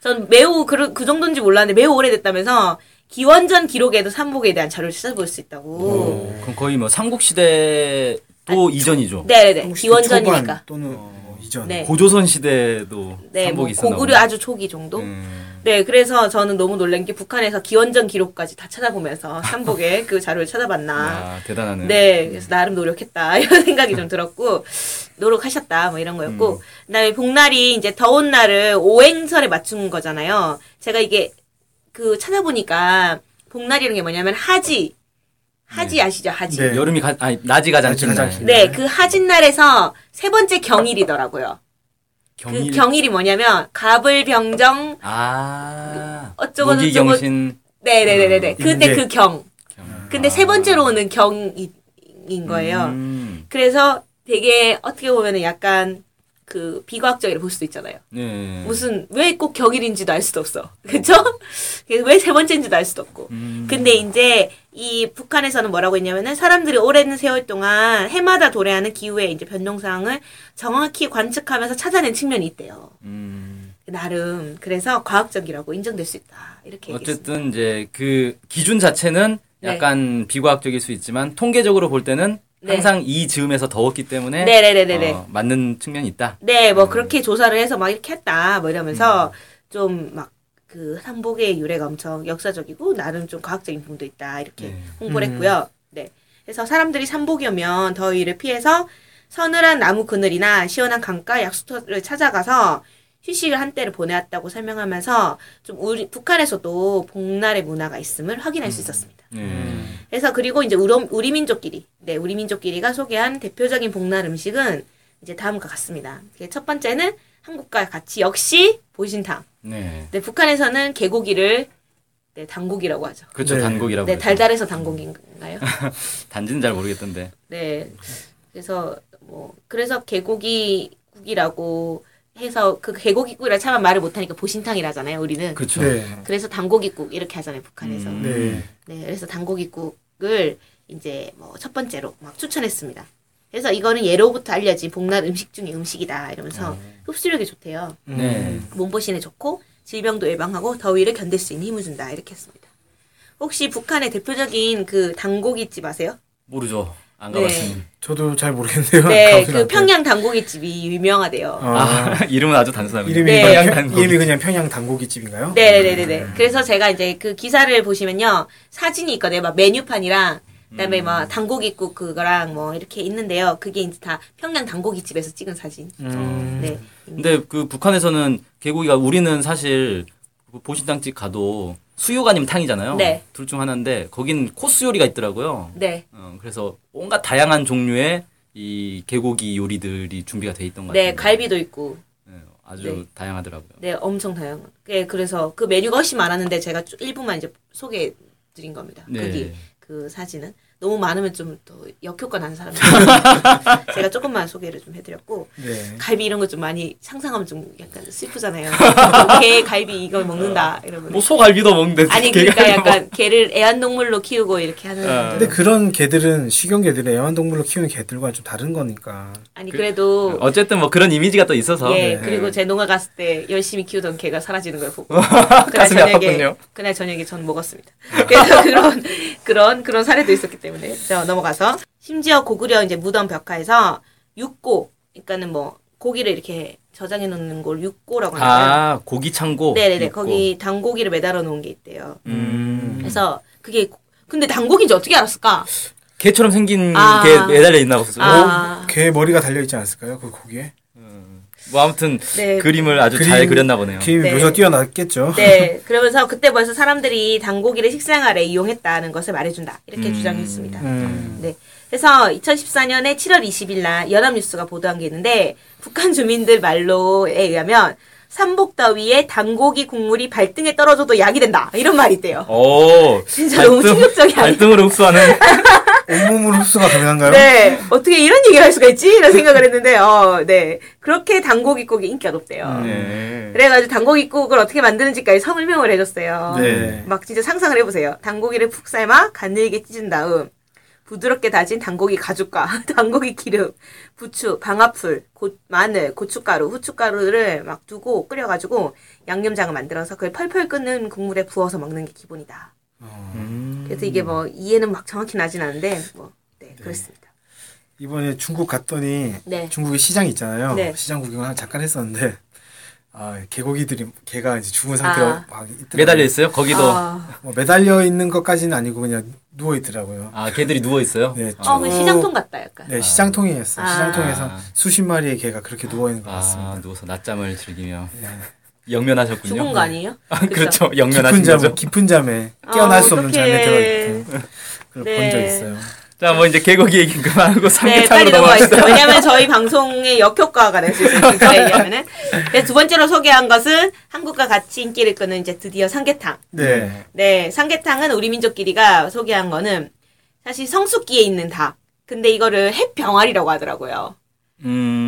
전 0.00 0.28
매우 0.28 0.66
그, 0.66 0.92
그 0.92 1.04
정도인지 1.04 1.40
몰랐는데 1.40 1.80
매우 1.80 1.94
오래됐다면서 1.94 2.78
기원전 3.08 3.68
기록에도 3.68 4.10
삼복에 4.10 4.52
대한 4.52 4.68
자료를 4.68 4.92
찾아볼 4.92 5.28
수 5.28 5.40
있다고. 5.40 6.36
그럼 6.40 6.56
거의 6.56 6.76
뭐 6.76 6.88
삼국시대 6.88 8.18
도 8.54 8.70
이전이죠. 8.70 9.24
네네네. 9.26 9.62
혹시 9.62 9.82
기원전이니까. 9.82 10.62
또는 10.66 10.92
뭐 10.94 11.38
이전. 11.40 11.68
네. 11.68 11.84
고조선 11.84 12.26
시대도 12.26 13.18
네, 13.32 13.52
뭐 13.52 13.68
고구려. 13.76 14.16
아주 14.16 14.38
초기 14.38 14.68
정도. 14.68 14.98
음. 14.98 15.48
네, 15.64 15.84
그래서 15.84 16.28
저는 16.28 16.56
너무 16.56 16.76
놀란 16.76 17.04
게 17.04 17.14
북한에서 17.14 17.62
기원전 17.62 18.06
기록까지 18.06 18.56
다 18.56 18.68
찾아보면서 18.68 19.42
삼복의 19.42 20.06
그 20.06 20.20
자료를 20.20 20.46
찾아봤나. 20.46 20.94
아, 20.94 21.40
대단하네. 21.46 21.86
네, 21.86 22.28
그래서 22.28 22.48
나름 22.48 22.74
노력했다 22.74 23.38
이런 23.38 23.64
생각이 23.64 23.96
좀 23.96 24.08
들었고 24.08 24.64
노력하셨다 25.16 25.90
뭐 25.90 25.98
이런 25.98 26.16
거였고 26.16 26.52
음. 26.54 26.58
그다음에 26.86 27.12
복날이 27.12 27.74
이제 27.74 27.94
더운 27.94 28.30
날을 28.30 28.76
오행설에 28.78 29.48
맞춘 29.48 29.90
거잖아요. 29.90 30.58
제가 30.80 31.00
이게 31.00 31.32
그 31.92 32.18
찾아보니까 32.18 33.20
복날이라는 33.50 33.96
게 33.96 34.02
뭐냐면 34.02 34.34
하지 34.34 34.94
하지 35.68 36.00
아시죠 36.00 36.30
하지. 36.30 36.56
네. 36.56 36.74
여름이 36.74 37.00
가, 37.00 37.14
아니, 37.18 37.38
낮이 37.42 37.70
가장 37.70 37.94
긴 37.94 38.14
날. 38.14 38.30
네, 38.40 38.70
그 38.70 38.84
하진 38.84 39.26
날에서 39.26 39.94
세 40.12 40.30
번째 40.30 40.60
경일이더라고요. 40.60 41.60
경일. 42.36 42.70
그 42.70 42.76
경일이 42.76 43.08
뭐냐면 43.10 43.68
가불병정 43.72 44.98
아. 45.02 46.32
어쩌고 46.36 46.76
저쩌고-. 46.78 47.54
네네네네. 47.80 48.50
음, 48.50 48.56
그때 48.56 48.86
인계. 48.86 48.94
그 48.94 49.08
경. 49.08 49.44
경. 49.74 50.08
근데 50.08 50.30
세 50.30 50.46
번째로 50.46 50.84
오는 50.84 51.08
경인 51.08 52.46
거예요. 52.46 52.84
음. 52.86 53.44
그래서 53.48 54.02
되게 54.26 54.78
어떻게 54.82 55.10
보면은 55.10 55.42
약간 55.42 56.02
그 56.48 56.82
비과학적이라 56.86 57.40
볼 57.40 57.50
수도 57.50 57.64
있잖아요. 57.66 57.98
네. 58.08 58.64
무슨 58.66 59.06
왜꼭 59.10 59.52
경일인지도 59.52 60.12
알 60.12 60.22
수도 60.22 60.40
없어. 60.40 60.70
그쵸? 60.88 61.12
왜세 61.88 62.32
번째인지도 62.32 62.74
알 62.74 62.84
수도 62.84 63.02
없고. 63.02 63.28
음. 63.30 63.66
근데 63.68 63.92
이제 63.92 64.50
이 64.72 65.10
북한에서는 65.14 65.70
뭐라고 65.70 65.96
했냐면은 65.96 66.34
사람들이 66.34 66.78
오랜 66.78 67.16
세월 67.16 67.46
동안 67.46 68.08
해마다 68.08 68.50
도래하는 68.50 68.94
기후의 68.94 69.32
이제 69.32 69.44
변동 69.44 69.78
사항을 69.78 70.20
정확히 70.54 71.10
관측하면서 71.10 71.76
찾아낸 71.76 72.14
측면이 72.14 72.46
있대요. 72.46 72.90
음. 73.02 73.74
나름 73.86 74.56
그래서 74.60 75.02
과학적이라고 75.02 75.74
인정될 75.74 76.04
수 76.04 76.16
있다. 76.16 76.62
이렇게 76.64 76.92
얘기했습니다. 76.92 77.32
어쨌든 77.32 77.48
이제 77.48 77.88
그 77.92 78.38
기준 78.48 78.78
자체는 78.78 79.38
네. 79.60 79.68
약간 79.68 80.26
비과학적일 80.28 80.80
수 80.80 80.92
있지만 80.92 81.34
통계적으로 81.34 81.88
볼 81.88 82.04
때는 82.04 82.38
네. 82.60 82.74
항상 82.74 83.02
이 83.04 83.28
즈음에서 83.28 83.68
더웠기 83.68 84.08
때문에 84.08 84.44
네네네네네. 84.44 85.12
어, 85.12 85.26
맞는 85.30 85.78
측면이 85.78 86.08
있다. 86.08 86.38
네, 86.40 86.72
뭐 86.72 86.88
그렇게 86.88 87.22
조사를 87.22 87.56
해서 87.56 87.78
막 87.78 87.88
이렇게 87.90 88.12
했다. 88.12 88.60
뭐 88.60 88.70
이러면서 88.70 89.32
좀막그 89.70 91.00
삼복의 91.02 91.60
유래가 91.60 91.86
엄청 91.86 92.26
역사적이고 92.26 92.94
나름 92.94 93.28
좀 93.28 93.40
과학적인 93.40 93.82
부분도 93.82 94.04
있다. 94.04 94.40
이렇게 94.40 94.68
네. 94.68 94.82
홍보를 95.00 95.28
했고요. 95.28 95.68
네. 95.90 96.08
그래서 96.44 96.66
사람들이 96.66 97.06
삼복이 97.06 97.46
오면 97.46 97.94
더위를 97.94 98.38
피해서 98.38 98.88
서늘한 99.28 99.78
나무 99.78 100.06
그늘이나 100.06 100.66
시원한 100.66 101.00
강가 101.00 101.42
약수터를 101.42 102.02
찾아가서 102.02 102.82
휴식을 103.22 103.60
한때를 103.60 103.92
보내왔다고 103.92 104.48
설명하면서 104.48 105.38
좀 105.62 105.76
우리 105.78 106.08
북한에서도 106.08 107.06
복날의 107.10 107.64
문화가 107.64 107.98
있음을 107.98 108.38
확인할 108.38 108.72
수 108.72 108.80
있었습니다. 108.80 109.17
네. 109.30 109.84
그래서 110.08 110.32
그리고 110.32 110.62
이제 110.62 110.74
우리, 110.74 110.92
우리 111.10 111.32
민족끼리, 111.32 111.86
네, 112.00 112.16
우리 112.16 112.34
민족끼리가 112.34 112.92
소개한 112.92 113.40
대표적인 113.40 113.90
복날 113.90 114.24
음식은 114.26 114.84
이제 115.22 115.36
다음과 115.36 115.68
같습니다. 115.68 116.22
첫 116.50 116.64
번째는 116.64 117.12
한국과 117.42 117.88
같이 117.88 118.20
역시 118.20 118.80
보신탕. 118.92 119.44
네. 119.62 120.08
네, 120.10 120.20
북한에서는 120.20 120.94
개고기를 120.94 121.66
네, 122.34 122.46
단고기라고 122.46 123.06
하죠. 123.08 123.26
그렇죠. 123.32 123.56
네. 123.56 123.62
단곡이라고. 123.62 124.06
네, 124.06 124.12
그러죠. 124.12 124.24
달달해서 124.24 124.66
단고기인가요? 124.66 125.58
단지는 126.30 126.60
잘 126.60 126.72
모르겠던데. 126.72 127.32
네. 127.48 127.90
그래서 128.52 128.96
뭐 129.20 129.54
그래서 129.66 130.04
개고기 130.04 130.90
국이라고 131.10 132.04
해서 132.38 132.78
그 132.80 132.92
개고기국이라 132.92 133.58
차마 133.58 133.78
말을 133.78 134.00
못하니까 134.00 134.34
보신탕이라잖아요. 134.34 135.20
우리는. 135.20 135.54
그렇죠. 135.54 135.82
네. 135.82 136.04
그래서 136.24 136.48
단고기국 136.48 137.12
이렇게 137.14 137.34
하잖아요. 137.36 137.62
북한에서. 137.62 138.08
음. 138.08 138.22
네. 138.22 138.94
네, 138.94 139.04
그래서 139.04 139.26
단고기국을 139.26 140.58
이제 140.88 141.32
뭐 141.36 141.54
첫 141.58 141.72
번째로 141.74 142.14
막 142.20 142.38
추천했습니다. 142.38 143.04
그래서 143.50 143.72
이거는 143.72 144.04
예로부터 144.04 144.52
알려진 144.52 144.90
복날 144.90 145.24
음식 145.24 145.52
중에 145.52 145.72
음식이다 145.72 146.32
이러면서 146.32 146.76
흡수력이 147.04 147.46
좋대요. 147.46 147.96
네. 148.04 148.60
몸보신에 148.74 149.20
좋고 149.20 149.62
질병도 149.84 150.28
예방하고 150.28 150.76
더위를 150.78 151.14
견딜 151.14 151.38
수 151.38 151.54
있는 151.54 151.66
힘을 151.68 151.82
준다 151.82 152.10
이렇게 152.10 152.32
했습니다. 152.32 152.68
혹시 153.40 153.70
북한의 153.70 154.10
대표적인 154.10 154.84
그 154.84 155.14
단고기집 155.14 155.84
아세요? 155.84 156.18
모르죠. 156.44 156.94
안 157.20 157.32
네. 157.32 157.40
가봤으니. 157.42 157.82
저도 158.00 158.36
잘 158.36 158.52
모르겠네요. 158.52 159.08
네, 159.08 159.44
그. 159.44 159.66
평양 159.66 160.04
단고기집이 160.04 160.86
유명하대요. 160.86 161.58
아, 161.60 162.14
아, 162.20 162.24
이름은 162.30 162.54
아주 162.54 162.70
단순하군요. 162.70 163.12
이름이, 163.12 163.30
네. 163.32 163.42
그냥 163.42 163.54
평양 163.54 163.74
평- 163.74 163.74
단곡. 163.88 163.98
이름이 164.04 164.18
그냥 164.18 164.38
평양 164.38 164.68
단고기집인가요? 164.68 165.52
네네네네. 165.54 166.26
그래서 166.36 166.62
제가 166.62 166.90
이제 166.90 167.16
그 167.18 167.34
기사를 167.34 167.82
보시면요. 167.82 168.46
사진이 168.70 169.12
있거든요. 169.14 169.40
막 169.42 169.56
메뉴판이랑 169.56 170.38
그다음에 170.70 171.00
뭐 171.02 171.26
당고기국 171.26 171.94
그거랑 171.96 172.54
뭐 172.54 172.74
이렇게 172.74 173.00
있는데요. 173.00 173.56
그게 173.58 173.80
이제 173.80 173.98
다 174.00 174.20
평양 174.36 174.64
당고기집에서 174.64 175.32
찍은 175.34 175.56
사진. 175.56 175.90
음. 175.98 176.58
네. 176.62 176.78
근데 177.04 177.40
그 177.48 177.66
북한에서는 177.66 178.38
개고기가 178.60 178.94
우리는 178.94 179.42
사실 179.42 180.04
그 180.52 180.60
보신탕집 180.60 181.16
가도 181.16 181.76
수육 181.98 182.26
아니면 182.28 182.46
탕이잖아요. 182.46 182.94
네. 182.94 183.22
둘 183.32 183.44
중 183.46 183.60
하나인데 183.60 184.08
거긴 184.10 184.52
코스 184.54 184.84
요리가 184.84 185.04
있더라고요. 185.06 185.72
네. 185.74 186.04
어, 186.12 186.36
그래서 186.40 186.78
온갖 186.92 187.20
다양한 187.22 187.64
종류의 187.64 188.24
이 188.54 189.02
개고기 189.06 189.56
요리들이 189.56 190.22
준비가 190.24 190.52
돼 190.54 190.64
있던 190.66 190.86
것 190.86 190.92
같아요. 190.92 191.04
네, 191.10 191.14
갈비도 191.14 191.56
있고. 191.58 191.98
네, 192.24 192.34
아주 192.64 192.82
네. 192.82 193.04
다양하더라고요. 193.14 193.68
네, 193.78 193.92
엄청 193.94 194.34
다양한. 194.34 194.70
네, 194.86 195.06
그래서 195.06 195.52
그 195.54 195.64
메뉴가 195.64 195.96
훨씬 195.96 196.18
많았는데 196.18 196.60
제가 196.60 196.84
쭉 196.84 197.00
일부만 197.02 197.38
이제 197.38 197.52
소개해 197.72 198.12
드린 198.54 198.72
겁니다. 198.72 199.04
네. 199.08 199.20
거기 199.22 199.52
그 199.78 200.08
사진은 200.08 200.54
너무 200.80 200.96
많으면 200.98 201.32
좀더 201.32 201.74
역효과 202.04 202.38
나는 202.38 202.54
사람들. 202.54 202.80
제가 203.94 204.10
조금만 204.10 204.46
소개를 204.46 204.80
좀 204.80 204.94
해드렸고 204.94 205.48
네. 205.56 205.96
갈비 205.98 206.24
이런 206.24 206.38
거 206.40 206.48
좀 206.48 206.60
많이 206.60 206.96
상상하면 207.00 207.46
좀 207.46 207.66
약간 207.80 208.02
슬프잖아요. 208.08 208.70
개 209.42 209.62
갈비 209.62 210.04
이걸 210.04 210.24
먹는다 210.24 210.80
이러면. 210.86 211.12
뭐 211.12 211.20
소갈비도 211.20 211.74
먹는데 211.74 212.06
아니 212.10 212.30
그러니까 212.32 212.62
뭐- 212.62 212.70
약간 212.70 213.10
개를 213.10 213.50
애완동물로 213.52 214.20
키우고 214.22 214.60
이렇게 214.60 214.88
하는. 214.88 215.08
아. 215.08 215.30
근데 215.30 215.46
그런 215.48 215.92
개들은 215.92 216.48
식용 216.48 216.80
개들은 216.82 217.12
애완동물로 217.12 217.64
키우는 217.64 217.88
개들과 217.90 218.32
좀 218.32 218.44
다른 218.44 218.72
거니까. 218.72 219.32
아니 219.54 219.70
그래도 219.72 220.38
어쨌든 220.40 220.78
뭐 220.78 220.88
그런 220.90 221.12
이미지가 221.12 221.44
또 221.46 221.54
있어서 221.54 221.90
예, 221.98 222.14
네. 222.14 222.20
그리고 222.24 222.50
제 222.50 222.64
농가 222.64 222.86
갔을 222.86 223.10
때 223.16 223.44
열심히 223.50 223.84
키우던 223.84 224.16
개가 224.16 224.40
사라지는 224.40 224.78
걸 224.80 224.90
보고 224.92 225.08
그날 225.70 225.70
가슴이 225.72 226.00
저녁에 226.00 226.12
아팠군요. 226.38 226.56
그날 226.72 226.94
저녁에 226.94 227.24
전 227.24 227.44
먹었습니다. 227.44 227.90
그래서 228.26 228.62
그런 228.62 229.02
그런 229.44 229.82
그런 229.82 230.04
사례도 230.04 230.32
있었기 230.32 230.56
때문에 230.60 230.67
자 231.06 231.24
넘어가서 231.24 231.78
심지어 231.98 232.44
고구려 232.44 232.82
이제 232.82 232.96
무덤 232.96 233.28
벽화에서 233.28 234.00
육고 234.36 234.92
그러니까는 235.12 235.52
뭐 235.52 235.78
고기를 235.98 236.32
이렇게 236.32 236.78
저장해 236.92 237.26
놓는 237.26 237.62
걸 237.62 237.82
육고라고 237.82 238.36
하는데요. 238.36 238.72
아 238.72 239.00
고기 239.04 239.32
창고. 239.32 239.72
네네네 239.74 240.06
있고. 240.06 240.22
거기 240.22 240.58
당고기를 240.58 241.10
매달아 241.10 241.42
놓은 241.42 241.62
게 241.62 241.70
있대요. 241.70 242.18
음. 242.26 242.96
그래서 242.98 243.40
그게 243.62 243.88
근데 244.26 244.46
당고기인지 244.46 244.94
어떻게 244.94 245.14
알았을까? 245.16 245.64
개처럼 246.18 246.50
생긴 246.50 246.96
아. 246.96 247.22
게 247.22 247.52
매달려 247.52 247.78
있나 247.78 247.98
보죠. 247.98 248.20
아. 248.22 248.84
개 248.88 249.10
머리가 249.10 249.40
달려 249.40 249.60
있지 249.60 249.76
않았을까요? 249.76 250.18
그 250.18 250.30
고기에? 250.30 250.72
뭐 251.70 251.82
아무튼 251.82 252.18
네. 252.36 252.58
그림을 252.58 253.00
아주 253.00 253.22
잘 253.22 253.46
그렸나 253.46 253.76
보네요. 253.76 253.98
그림이 254.00 254.22
네. 254.22 254.32
묘사 254.32 254.52
뛰어났겠죠. 254.52 255.34
네, 255.36 255.80
그러면서 255.84 256.26
그때 256.26 256.50
벌써 256.52 256.72
사람들이 256.72 257.38
당고기를 257.40 257.90
식생활에 257.90 258.44
이용했다는 258.44 259.12
것을 259.12 259.32
말해준다. 259.32 259.80
이렇게 259.86 260.12
주장했습니다. 260.12 260.80
음. 260.80 261.38
네. 261.42 261.56
그래서 261.90 262.28
2014년에 262.28 263.16
7월 263.16 263.42
20일 263.42 263.78
날 263.78 264.10
연합뉴스가 264.10 264.66
보도한 264.66 264.98
게 264.98 265.06
있는데 265.06 265.56
북한 265.80 266.12
주민들 266.12 266.60
말로에 266.60 267.42
의하면 267.42 267.96
삼복더위에 268.28 269.26
당고기 269.26 269.86
국물이 269.86 270.28
발등에 270.30 270.76
떨어져도 270.76 271.18
약이 271.18 271.40
된다. 271.40 271.70
이런 271.74 271.96
말이 271.96 272.14
있대요. 272.14 272.46
오, 272.48 273.22
진짜 273.26 273.62
너무 273.64 273.82
충격적이 273.82 274.34
아니에요? 274.34 274.56
발등으로 274.58 274.84
흡수하는. 274.84 275.20
온몸으로 276.10 276.56
흡수가 276.56 276.88
가능한가요? 276.88 277.32
네. 277.32 277.78
어떻게 277.90 278.18
이런 278.18 278.38
얘기를 278.46 278.64
할 278.64 278.72
수가 278.72 278.86
있지? 278.88 279.08
이런 279.08 279.30
생각을 279.30 279.62
했는데, 279.64 279.96
어, 279.96 280.42
네. 280.46 280.78
그렇게 281.00 281.42
당고기국이 281.42 282.06
인기가 282.06 282.30
높대요. 282.30 282.80
네. 282.82 283.50
그래가지고 283.52 283.92
당고기국을 283.92 284.58
어떻게 284.58 284.80
만드는지까지 284.80 285.40
설명을 285.40 285.90
해줬어요. 285.92 286.56
네. 286.58 287.02
막 287.06 287.26
진짜 287.26 287.42
상상을 287.42 287.76
해보세요. 287.76 288.16
당고기를 288.22 288.70
푹 288.70 288.88
삶아 288.88 289.32
가늘게 289.32 289.82
찢은 289.82 290.08
다음 290.08 290.48
부드럽게 291.08 291.48
다진 291.48 291.78
당고기 291.78 292.16
가죽과 292.16 292.68
당고기 292.94 293.34
기름, 293.34 293.72
부추, 294.16 294.58
방아풀, 294.60 295.24
고, 295.32 295.56
마늘, 295.66 296.14
고춧가루, 296.14 296.68
후춧가루를 296.68 297.64
막 297.64 297.86
두고 297.86 298.28
끓여가지고 298.28 298.94
양념장을 299.26 299.72
만들어서 299.72 300.16
그걸 300.16 300.32
펄펄 300.32 300.68
끓는 300.68 301.08
국물에 301.08 301.46
부어서 301.46 301.78
먹는 301.78 302.04
게 302.04 302.12
기본이다. 302.12 302.74
음. 303.00 303.84
그래서 303.86 304.04
이게 304.04 304.22
뭐 304.22 304.46
이해는 304.46 304.92
막 304.92 305.06
정확히 305.06 305.38
나진 305.38 305.62
않은데 305.62 305.98
뭐 306.14 306.32
네, 306.58 306.76
그렇습니다. 306.78 307.28
이번에 307.98 308.36
중국 308.36 308.66
갔더니 308.66 309.34
네. 309.46 309.68
중국에 309.70 309.96
시장이 309.96 310.28
있잖아요. 310.30 310.74
네. 310.74 310.92
시장 310.94 311.22
구경을 311.22 311.54
잠깐 311.56 311.80
했었는데 311.80 312.36
아 313.20 313.40
개고기들이 313.50 314.06
개가 314.24 314.58
이제 314.58 314.70
죽은 314.70 314.96
상태로 314.96 315.26
아. 315.26 315.44
막 315.50 315.62
있더라고요. 315.68 315.86
매달려 315.96 316.22
있어요? 316.22 316.52
거기도. 316.52 316.84
아, 316.84 316.96
아, 317.28 317.38
뭐 317.42 317.52
매달려 317.56 318.04
있는 318.04 318.28
것까지는 318.28 318.76
아니고 318.76 319.00
그냥 319.00 319.24
누워 319.50 319.74
있더라고요. 319.74 320.32
개들이 320.54 320.80
누워 320.80 321.00
있어요. 321.00 321.34
네, 321.36 321.52
어, 321.58 321.80
그 321.80 321.90
쭉- 321.90 321.96
시장통 321.96 322.32
같다 322.32 322.62
약간. 322.62 322.86
네, 322.88 323.00
시장통이었어요. 323.00 323.84
아. 323.84 323.88
시장통에서 323.88 324.50
수십 324.72 325.02
마리의 325.02 325.36
개가 325.38 325.62
그렇게 325.62 325.88
누워 325.88 326.10
있는 326.10 326.22
것 326.22 326.30
아, 326.30 326.34
같습니다. 326.36 326.80
누워서 326.80 327.06
낮잠을 327.06 327.56
즐기며 327.56 328.08
네. 328.20 328.28
영면하셨군요. 328.88 329.54
죽은 329.56 329.72
거 329.72 329.80
아니에요? 329.80 330.16
아? 330.28 330.38
그렇죠. 330.46 330.84
깊은 330.90 330.98
영면하신 330.98 331.42
잠 331.44 331.56
거죠. 331.58 331.74
깊은 331.74 332.06
잠에 332.06 332.52
깨어날 332.72 332.98
아, 332.98 333.02
수 333.02 333.14
없는 333.14 333.30
어떡해. 333.30 333.44
잠에 333.50 333.64
들어있고 333.64 334.24
그걸 334.92 335.04
네. 335.04 335.16
본적 335.32 335.40
있어요. 335.42 335.76
자, 336.20 336.32
뭐 336.32 336.46
이제 336.46 336.58
개고기 336.60 336.98
얘기 336.98 337.14
그만하고 337.22 337.60
네, 337.60 337.68
삼계탕으로. 337.68 338.30
넘어갑시다. 338.30 338.84
왜냐하면 338.86 339.22
저희 339.22 339.46
방송에 339.46 340.18
역효과가 340.18 340.80
낼 340.80 340.92
수 340.92 341.04
있어요. 341.04 341.30
진짜 341.30 341.54
얘기하면은. 341.64 342.04
두 342.66 342.74
번째로 342.74 343.06
소개한 343.06 343.46
것은 343.46 343.92
한국과 344.08 344.48
같이 344.48 344.82
인기를 344.82 345.14
끄는 345.14 345.40
이제 345.40 345.58
드디어 345.58 345.86
삼계탕. 345.86 346.38
네. 346.50 347.04
네, 347.12 347.50
삼계탕은 347.52 348.10
우리 348.10 348.30
민족끼리가 348.30 349.10
소개한 349.10 349.48
거는 349.48 349.90
사실 350.44 350.66
성숙기에 350.66 351.20
있는 351.20 351.48
닭. 351.48 351.76
근데 352.04 352.30
이거를 352.30 352.74
햇병아리라고 352.74 353.50
하더라고요. 353.50 354.16
음. 354.64 355.07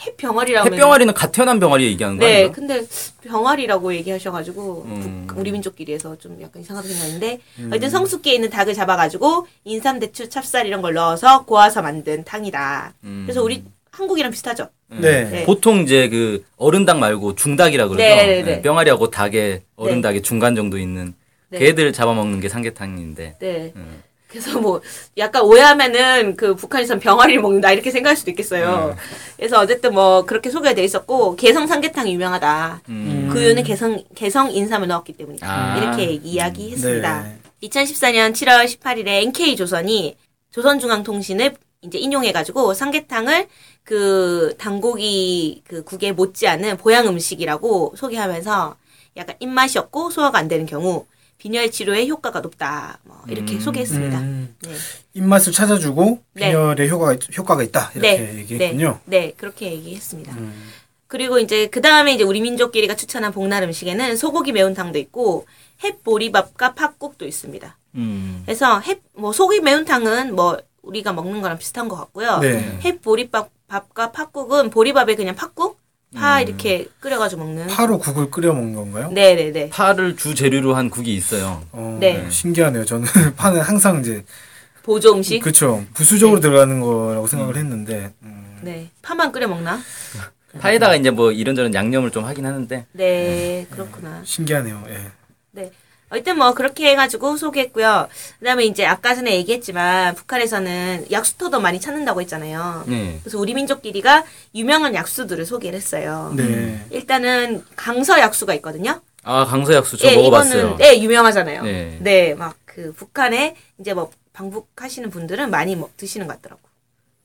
햇병아리라고. 0.00 0.72
햇병아리는 0.72 1.12
갓 1.14 1.32
태어난 1.32 1.58
병아리 1.60 1.84
얘기하는 1.86 2.18
거 2.18 2.24
네, 2.24 2.32
아니에요? 2.32 2.52
근데 2.52 2.86
병아리라고 3.22 3.94
얘기하셔가지고 3.94 4.82
음. 4.88 5.24
북- 5.28 5.38
우리 5.38 5.52
민족끼리에서 5.52 6.16
좀 6.18 6.38
약간 6.42 6.62
이상하게 6.62 6.88
생각했는데 6.88 7.40
어쨌든 7.68 7.90
성숙기에 7.90 8.34
있는 8.34 8.50
닭을 8.50 8.74
잡아가지고 8.74 9.46
인삼, 9.64 9.98
대추, 9.98 10.28
찹쌀 10.28 10.66
이런 10.66 10.82
걸 10.82 10.94
넣어서 10.94 11.44
고아서 11.44 11.82
만든 11.82 12.24
탕이다. 12.24 12.94
음. 13.04 13.24
그래서 13.26 13.42
우리 13.42 13.62
한국이랑 13.90 14.30
비슷하죠. 14.30 14.68
네. 14.88 15.24
네. 15.30 15.44
보통 15.44 15.78
이제 15.80 16.08
그 16.08 16.44
어른 16.56 16.84
닭 16.84 16.98
말고 16.98 17.34
중닭이라 17.34 17.88
그러죠. 17.88 18.02
네네네. 18.02 18.42
네, 18.42 18.62
병아리하고 18.62 19.10
닭의 19.10 19.62
어른 19.76 20.00
닭의 20.02 20.22
중간 20.22 20.54
정도 20.54 20.78
있는 20.78 21.14
네. 21.48 21.58
개들 21.60 21.92
잡아먹는 21.92 22.40
게 22.40 22.48
삼계탕인데. 22.48 23.36
네. 23.38 23.72
음. 23.76 24.02
그래서 24.28 24.58
뭐 24.60 24.80
약간 25.16 25.42
오해하면은 25.42 26.36
그 26.36 26.54
북한에선 26.54 27.00
병아리를 27.00 27.40
먹는다 27.40 27.72
이렇게 27.72 27.90
생각할 27.90 28.16
수도 28.16 28.30
있겠어요. 28.30 28.88
네. 28.88 29.02
그래서 29.36 29.60
어쨌든 29.60 29.94
뭐 29.94 30.24
그렇게 30.26 30.50
소개가 30.50 30.74
돼 30.74 30.82
있었고 30.84 31.36
개성 31.36 31.66
삼계탕이 31.66 32.12
유명하다. 32.12 32.82
음. 32.88 33.30
그 33.32 33.40
이유는 33.40 33.62
개성 33.62 34.02
개성 34.14 34.50
인삼을 34.50 34.88
넣었기 34.88 35.12
때문이다. 35.12 35.46
아. 35.48 35.78
이렇게 35.78 36.12
이야기했습니다. 36.12 37.22
네. 37.22 37.38
2014년 37.62 38.32
7월 38.32 38.64
18일에 38.66 39.06
NK 39.22 39.56
조선이 39.56 40.16
조선중앙통신을 40.50 41.54
이제 41.82 41.98
인용해가지고 41.98 42.74
삼계탕을 42.74 43.46
그 43.84 44.54
당고기 44.58 45.62
그 45.66 45.84
국에 45.84 46.12
못지않은 46.12 46.76
보양 46.78 47.06
음식이라고 47.06 47.94
소개하면서 47.96 48.76
약간 49.16 49.36
입맛이 49.38 49.78
없고 49.78 50.10
소화가 50.10 50.38
안 50.38 50.48
되는 50.48 50.66
경우 50.66 51.06
빈혈 51.38 51.70
치료에 51.70 52.06
효과가 52.08 52.40
높다. 52.40 52.98
뭐 53.04 53.22
이렇게 53.28 53.54
음. 53.54 53.60
소개했습니다. 53.60 54.18
음, 54.18 54.54
네. 54.62 54.70
입맛을 55.14 55.52
찾아주고 55.52 56.20
네. 56.34 56.46
빈혈에 56.46 56.88
효과가 56.88 57.16
효과가 57.36 57.62
있다 57.62 57.90
이렇게 57.94 58.16
네, 58.16 58.38
얘기했군요. 58.38 59.00
네, 59.04 59.20
네, 59.20 59.32
그렇게 59.36 59.72
얘기했습니다. 59.72 60.32
음. 60.32 60.70
그리고 61.06 61.38
이제 61.38 61.68
그 61.68 61.80
다음에 61.80 62.14
이제 62.14 62.24
우리 62.24 62.40
민족끼리가 62.40 62.96
추천한 62.96 63.32
복날 63.32 63.62
음식에는 63.62 64.16
소고기 64.16 64.52
매운탕도 64.52 64.98
있고 64.98 65.46
햇보리밥과 65.84 66.74
팥국도 66.74 67.26
있습니다. 67.26 67.76
음. 67.96 68.42
그래서 68.44 68.80
햇, 68.80 69.00
뭐 69.14 69.32
소고기 69.32 69.60
매운탕은 69.60 70.34
뭐 70.34 70.58
우리가 70.82 71.12
먹는 71.12 71.42
거랑 71.42 71.58
비슷한 71.58 71.88
것 71.88 71.96
같고요. 71.96 72.38
네. 72.38 72.78
햇보리밥 72.84 73.50
밥과 73.68 74.12
팥국은 74.12 74.70
보리밥에 74.70 75.16
그냥 75.16 75.34
팥국, 75.34 75.65
파 76.14 76.38
음. 76.40 76.42
이렇게 76.48 76.86
끓여가지고 77.00 77.44
먹는. 77.44 77.66
파로 77.66 77.98
국을 77.98 78.30
끓여 78.30 78.52
먹는 78.52 78.74
건가요? 78.74 79.10
네네네. 79.10 79.70
파를 79.70 80.16
주 80.16 80.34
재료로 80.34 80.74
한 80.74 80.88
국이 80.88 81.14
있어요. 81.14 81.64
어, 81.72 81.96
네. 82.00 82.28
신기하네요. 82.30 82.84
저는 82.84 83.06
파는 83.36 83.60
항상 83.60 84.00
이제 84.00 84.24
보조 84.82 85.12
음식. 85.14 85.40
그렇죠 85.40 85.84
부수적으로 85.94 86.38
네. 86.40 86.48
들어가는 86.48 86.80
거라고 86.80 87.26
생각을 87.26 87.56
했는데 87.56 88.12
음. 88.22 88.58
네. 88.62 88.90
파만 89.02 89.32
끓여 89.32 89.48
먹나? 89.48 89.80
파에다가 90.60 90.96
이제 90.96 91.10
뭐 91.10 91.32
이런저런 91.32 91.74
양념을 91.74 92.10
좀 92.12 92.24
하긴 92.24 92.46
하는데 92.46 92.86
네, 92.92 93.66
그렇구나. 93.70 94.22
신기하네요. 94.24 94.84
예. 94.88 95.10
네. 95.50 95.70
어쨌든 96.10 96.38
뭐 96.38 96.54
그렇게 96.54 96.90
해가지고 96.90 97.36
소개했고요. 97.36 98.08
그다음에 98.38 98.64
이제 98.64 98.86
아까 98.86 99.14
전에 99.14 99.34
얘기했지만 99.36 100.14
북한에서는 100.14 101.06
약수터도 101.10 101.60
많이 101.60 101.80
찾는다고 101.80 102.20
했잖아요. 102.20 102.84
네. 102.86 103.18
그래서 103.22 103.38
우리 103.38 103.54
민족끼리가 103.54 104.24
유명한 104.54 104.94
약수들을 104.94 105.44
소개를 105.44 105.76
했어요. 105.76 106.32
네. 106.36 106.84
일단은 106.90 107.64
강서 107.74 108.20
약수가 108.20 108.54
있거든요. 108.54 109.00
아 109.24 109.44
강서 109.44 109.74
약수 109.74 109.96
저 109.96 110.06
예, 110.06 110.16
먹어봤어요. 110.16 110.58
이거는 110.58 110.76
네 110.76 111.02
유명하잖아요. 111.02 111.62
네. 111.62 111.98
네, 112.00 112.34
막 112.34 112.56
그 112.76 112.92
북한에 112.92 113.56
이제 113.80 113.94
뭐 113.94 114.10
방북하시는 114.34 115.08
분들은 115.08 115.50
많이 115.50 115.74
뭐 115.76 115.90
드시는 115.96 116.26
것 116.26 116.34
같더라고. 116.34 116.60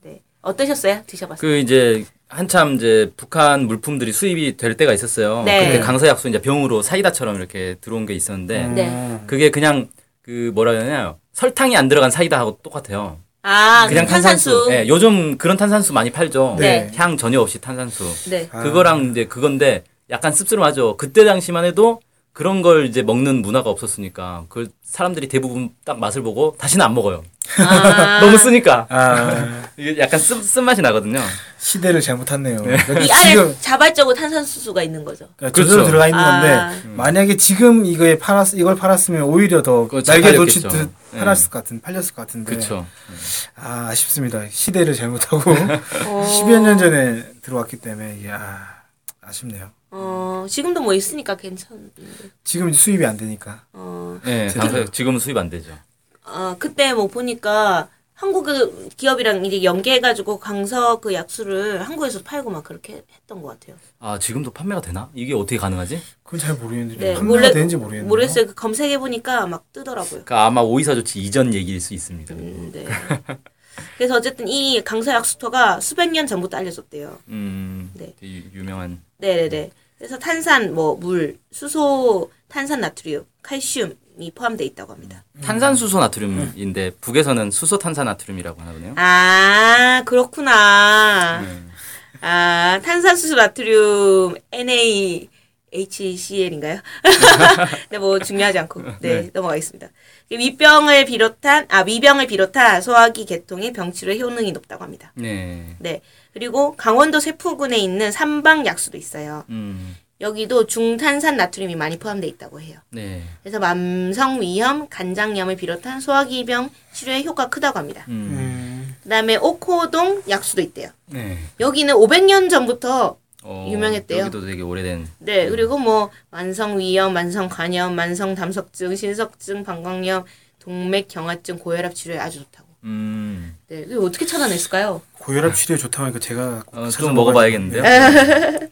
네. 0.00 0.22
어떠셨어요? 0.40 1.02
드셔봤어요? 1.06 1.40
그 1.42 1.58
이제 1.58 2.06
한참 2.32 2.76
이제 2.76 3.12
북한 3.16 3.66
물품들이 3.66 4.10
수입이 4.12 4.56
될 4.56 4.74
때가 4.76 4.94
있었어요. 4.94 5.42
네. 5.44 5.66
그때 5.66 5.80
강서약수 5.80 6.28
이제 6.30 6.40
병으로 6.40 6.80
사이다처럼 6.80 7.36
이렇게 7.36 7.76
들어온 7.80 8.06
게 8.06 8.14
있었는데 8.14 8.64
음. 8.64 8.74
네. 8.74 9.20
그게 9.26 9.50
그냥 9.50 9.88
그 10.22 10.50
뭐라 10.54 10.72
해야 10.72 10.84
되나요? 10.84 11.18
설탕이 11.34 11.76
안 11.76 11.88
들어간 11.88 12.10
사이다하고 12.10 12.58
똑같아요. 12.62 13.18
아, 13.42 13.86
그냥 13.88 14.06
탄산수. 14.06 14.68
예, 14.70 14.86
요즘 14.88 15.36
그런 15.36 15.56
탄산수 15.56 15.92
많이 15.92 16.10
팔죠. 16.10 16.56
네. 16.58 16.90
향 16.94 17.16
전혀 17.16 17.40
없이 17.40 17.60
탄산수. 17.60 18.30
네. 18.30 18.48
아. 18.50 18.62
그거랑 18.62 19.10
이제 19.10 19.26
그건데 19.26 19.84
약간 20.08 20.32
씁쓸하죠. 20.32 20.96
그때 20.96 21.24
당시만 21.24 21.64
해도 21.64 22.00
그런 22.32 22.62
걸 22.62 22.86
이제 22.86 23.02
먹는 23.02 23.42
문화가 23.42 23.68
없었으니까 23.68 24.46
그 24.48 24.70
사람들이 24.82 25.28
대부분 25.28 25.70
딱 25.84 25.98
맛을 25.98 26.22
보고 26.22 26.54
다시는 26.58 26.84
안 26.84 26.94
먹어요. 26.94 27.22
아, 27.58 28.20
너무 28.24 28.38
쓰니까 28.38 28.86
아, 28.88 29.64
이게 29.76 29.98
약간 29.98 30.18
쓴, 30.18 30.42
쓴 30.42 30.64
맛이 30.64 30.80
나거든요. 30.80 31.20
시대를 31.58 32.00
잘못 32.00 32.24
탔네요. 32.24 32.62
그러니까 32.62 33.00
이 33.00 33.10
안에 33.10 33.54
자발적으로 33.60 34.14
탄산수수가 34.14 34.82
있는 34.82 35.04
거죠. 35.04 35.28
그러니까 35.36 35.54
그렇죠. 35.62 35.84
들어가 35.84 36.06
있는 36.08 36.22
건데 36.22 36.48
아. 36.48 36.72
만약에 36.96 37.36
지금 37.36 37.84
이거에 37.84 38.18
팔았 38.18 38.54
이걸 38.54 38.76
팔았으면 38.76 39.22
오히려 39.24 39.62
더 39.62 39.86
날개 40.06 40.22
팔렸겠죠. 40.32 40.68
놓치듯 40.68 40.90
네. 41.12 41.18
팔았을 41.18 41.50
것 41.50 41.58
같은 41.58 41.80
팔렸을 41.82 42.14
것 42.14 42.26
같은데 42.26 42.50
그렇죠. 42.54 42.86
아 43.56 43.88
아쉽습니다. 43.90 44.46
시대를 44.48 44.94
잘못하고 44.94 45.50
어. 46.08 46.26
10여 46.26 46.62
년 46.62 46.78
전에 46.78 47.24
들어왔기 47.42 47.76
때문에 47.76 48.16
이게 48.20 48.30
아 48.30 48.58
아쉽네요. 49.20 49.70
어, 49.92 50.46
지금도 50.48 50.80
뭐 50.80 50.94
있으니까 50.94 51.36
괜찮은데. 51.36 52.02
지금 52.44 52.72
수입이 52.72 53.04
안 53.04 53.16
되니까 53.18 53.66
어, 53.74 54.18
네, 54.24 54.48
당사 54.48 54.84
지금은 54.86 55.18
수입 55.20 55.36
안 55.36 55.50
되죠. 55.50 55.78
어, 56.24 56.56
그때 56.58 56.94
뭐 56.94 57.08
보니까 57.08 57.90
한국 58.14 58.44
그 58.44 58.88
기업이랑 58.96 59.44
이제 59.44 59.62
연계해가지고 59.62 60.38
강서 60.38 61.00
그 61.00 61.12
약수를 61.12 61.82
한국에서 61.82 62.22
팔고 62.22 62.50
막 62.50 62.64
그렇게 62.64 63.02
했던 63.14 63.42
것 63.42 63.48
같아요. 63.48 63.76
아 63.98 64.18
지금도 64.18 64.52
판매가 64.52 64.80
되나? 64.80 65.10
이게 65.12 65.34
어떻게 65.34 65.58
가능하지? 65.58 66.00
그건 66.22 66.40
잘 66.40 66.54
모르겠는데 66.54 67.04
네, 67.04 67.14
판매가 67.14 67.50
되는지 67.50 67.76
모르겠네요. 67.76 68.08
모르겠어요. 68.08 68.46
그 68.46 68.54
검색해 68.54 68.98
보니까 68.98 69.46
막 69.46 69.70
뜨더라고요. 69.74 70.24
그러니까 70.24 70.46
아마 70.46 70.62
오이사 70.62 70.94
조치 70.94 71.20
이전 71.20 71.52
얘기일 71.52 71.80
수 71.80 71.92
있습니다. 71.92 72.34
음, 72.34 72.70
네. 72.72 72.86
그래서 73.98 74.16
어쨌든 74.16 74.48
이 74.48 74.82
강서 74.82 75.12
약수터가 75.12 75.80
수백 75.80 76.10
년 76.10 76.26
전부터 76.26 76.56
알려졌대요. 76.56 77.18
음, 77.28 77.90
네. 77.94 78.14
유명한. 78.22 79.02
네네네. 79.18 79.70
그래서 80.02 80.18
탄산, 80.18 80.74
뭐, 80.74 80.96
물, 80.96 81.38
수소, 81.52 82.28
탄산 82.48 82.80
나트륨, 82.80 83.24
칼슘이 83.40 84.32
포함되어 84.34 84.66
있다고 84.66 84.94
합니다. 84.94 85.22
탄산 85.40 85.76
수소 85.76 86.00
나트륨인데 86.00 86.90
북에서는 87.00 87.52
수소 87.52 87.78
탄산 87.78 88.06
나트륨이라고 88.06 88.60
하거든요. 88.62 88.94
아, 88.96 90.02
그렇구나. 90.04 91.42
네. 91.42 91.62
아, 92.20 92.80
탄산수소 92.82 93.36
나트륨 93.36 94.34
NaHCl인가요? 94.50 96.80
네, 97.90 97.98
뭐 98.02 98.18
중요하지 98.18 98.58
않고. 98.58 98.82
네, 99.02 99.30
넘어가겠습니다. 99.32 99.86
위병을 100.38 101.04
비롯한 101.04 101.66
아, 101.68 101.82
위병을 101.82 102.26
비롯한 102.26 102.80
소화기 102.82 103.26
계통의 103.26 103.72
병치료 103.72 104.14
효능이 104.14 104.52
높다고 104.52 104.82
합니다. 104.84 105.12
네. 105.14 105.76
네. 105.78 106.00
그리고 106.32 106.74
강원도 106.76 107.20
세포군에 107.20 107.76
있는 107.76 108.10
삼방 108.10 108.64
약수도 108.66 108.96
있어요. 108.96 109.44
음, 109.50 109.96
여기도 110.20 110.66
중탄산 110.66 111.36
나트륨이 111.36 111.76
많이 111.76 111.98
포함되어 111.98 112.28
있다고 112.30 112.60
해요. 112.60 112.78
네. 112.90 113.22
그래서 113.42 113.58
만성 113.58 114.40
위염, 114.40 114.88
간장염을 114.88 115.56
비롯한 115.56 116.00
소화기병 116.00 116.70
치료에 116.92 117.22
효과가 117.24 117.50
크다고 117.50 117.78
합니다. 117.78 118.04
음, 118.08 118.28
음, 118.30 118.96
그다음에 119.02 119.36
옥호동 119.36 120.22
약수도 120.28 120.62
있대요. 120.62 120.90
네. 121.06 121.38
여기는 121.60 121.94
500년 121.94 122.48
전부터 122.48 123.18
어, 123.42 123.68
유명했대요. 123.70 124.20
여기도 124.20 124.44
되게 124.44 124.62
오래된. 124.62 125.08
네 125.18 125.48
그리고 125.48 125.78
뭐 125.78 126.10
만성 126.30 126.78
위염, 126.78 127.12
만성 127.12 127.48
간염, 127.48 127.94
만성 127.94 128.34
담석증, 128.34 128.94
신석증, 128.96 129.64
방광염, 129.64 130.24
동맥 130.58 131.08
경화증, 131.08 131.58
고혈압 131.58 131.94
치료에 131.94 132.18
아주 132.18 132.38
좋다고. 132.40 132.68
음, 132.84 133.56
네, 133.68 133.84
이거 133.88 134.02
어떻게 134.04 134.26
찾아냈을까요? 134.26 135.02
고혈압 135.18 135.54
치료에 135.54 135.76
좋다고 135.78 136.04
하니까 136.04 136.18
제가 136.18 136.62
꼭 136.66 136.78
어, 136.78 136.88
좀 136.88 137.14
먹어봐야겠는데요. 137.14 137.82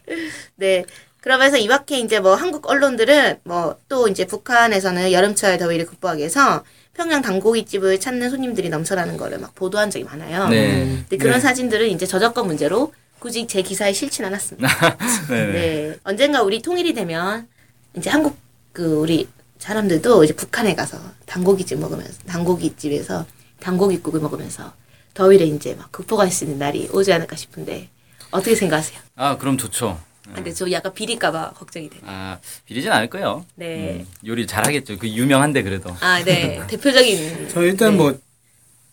네. 0.55 0.85
그러면서 1.21 1.57
이 1.57 1.67
밖에 1.67 1.99
이제 1.99 2.19
뭐 2.19 2.33
한국 2.35 2.69
언론들은 2.69 3.39
뭐 3.43 3.77
또 3.87 4.07
이제 4.07 4.25
북한에서는 4.25 5.11
여름철 5.11 5.57
더위를 5.57 5.85
극복하기 5.85 6.19
위해서 6.19 6.63
평양 6.93 7.21
단고기집을 7.21 7.99
찾는 7.99 8.29
손님들이 8.29 8.69
넘쳐나는 8.69 9.17
거를 9.17 9.37
막 9.37 9.53
보도한 9.53 9.89
적이 9.91 10.05
많아요. 10.05 10.47
네. 10.47 11.03
근데 11.09 11.17
그런 11.17 11.35
네. 11.35 11.39
사진들은 11.41 11.89
이제 11.89 12.05
저작권 12.05 12.47
문제로 12.47 12.93
굳이 13.21 13.45
제 13.45 13.61
기사에 13.61 13.93
실진 13.93 14.25
않았습니다. 14.25 14.67
네. 15.29 15.45
네. 15.45 15.51
네. 15.51 15.99
언젠가 16.03 16.41
우리 16.41 16.59
통일이 16.59 16.95
되면 16.95 17.47
이제 17.95 18.09
한국 18.09 18.35
그 18.73 18.95
우리 18.95 19.27
사람들도 19.59 20.23
이제 20.23 20.33
북한에 20.33 20.73
가서 20.73 20.97
단고기집 21.27 21.77
먹으면서 21.77 22.19
단고기집에서 22.25 23.27
단고기국을 23.59 24.19
먹으면서 24.21 24.73
더위를 25.13 25.45
이제 25.49 25.75
막 25.75 25.91
극복할 25.91 26.31
수 26.31 26.45
있는 26.45 26.57
날이 26.57 26.89
오지 26.91 27.13
않을까 27.13 27.35
싶은데 27.35 27.89
어떻게 28.31 28.55
생각하세요? 28.55 28.99
아, 29.17 29.37
그럼 29.37 29.55
좋죠. 29.55 30.01
아, 30.27 30.33
근데 30.33 30.51
저 30.51 30.71
약간 30.71 30.91
비릴까봐 30.91 31.51
걱정이 31.51 31.91
돼요. 31.91 32.01
아, 32.05 32.39
비리진 32.65 32.91
않을 32.91 33.07
거예요. 33.11 33.45
네. 33.53 33.99
음, 33.99 34.07
요리 34.25 34.47
잘하겠죠. 34.47 34.97
그 34.97 35.07
유명한데 35.07 35.61
그래도. 35.61 35.95
아, 35.99 36.23
네. 36.23 36.59
대표적인. 36.65 37.49
저 37.49 37.61
일단 37.61 37.91
네. 37.91 37.97
뭐 37.97 38.19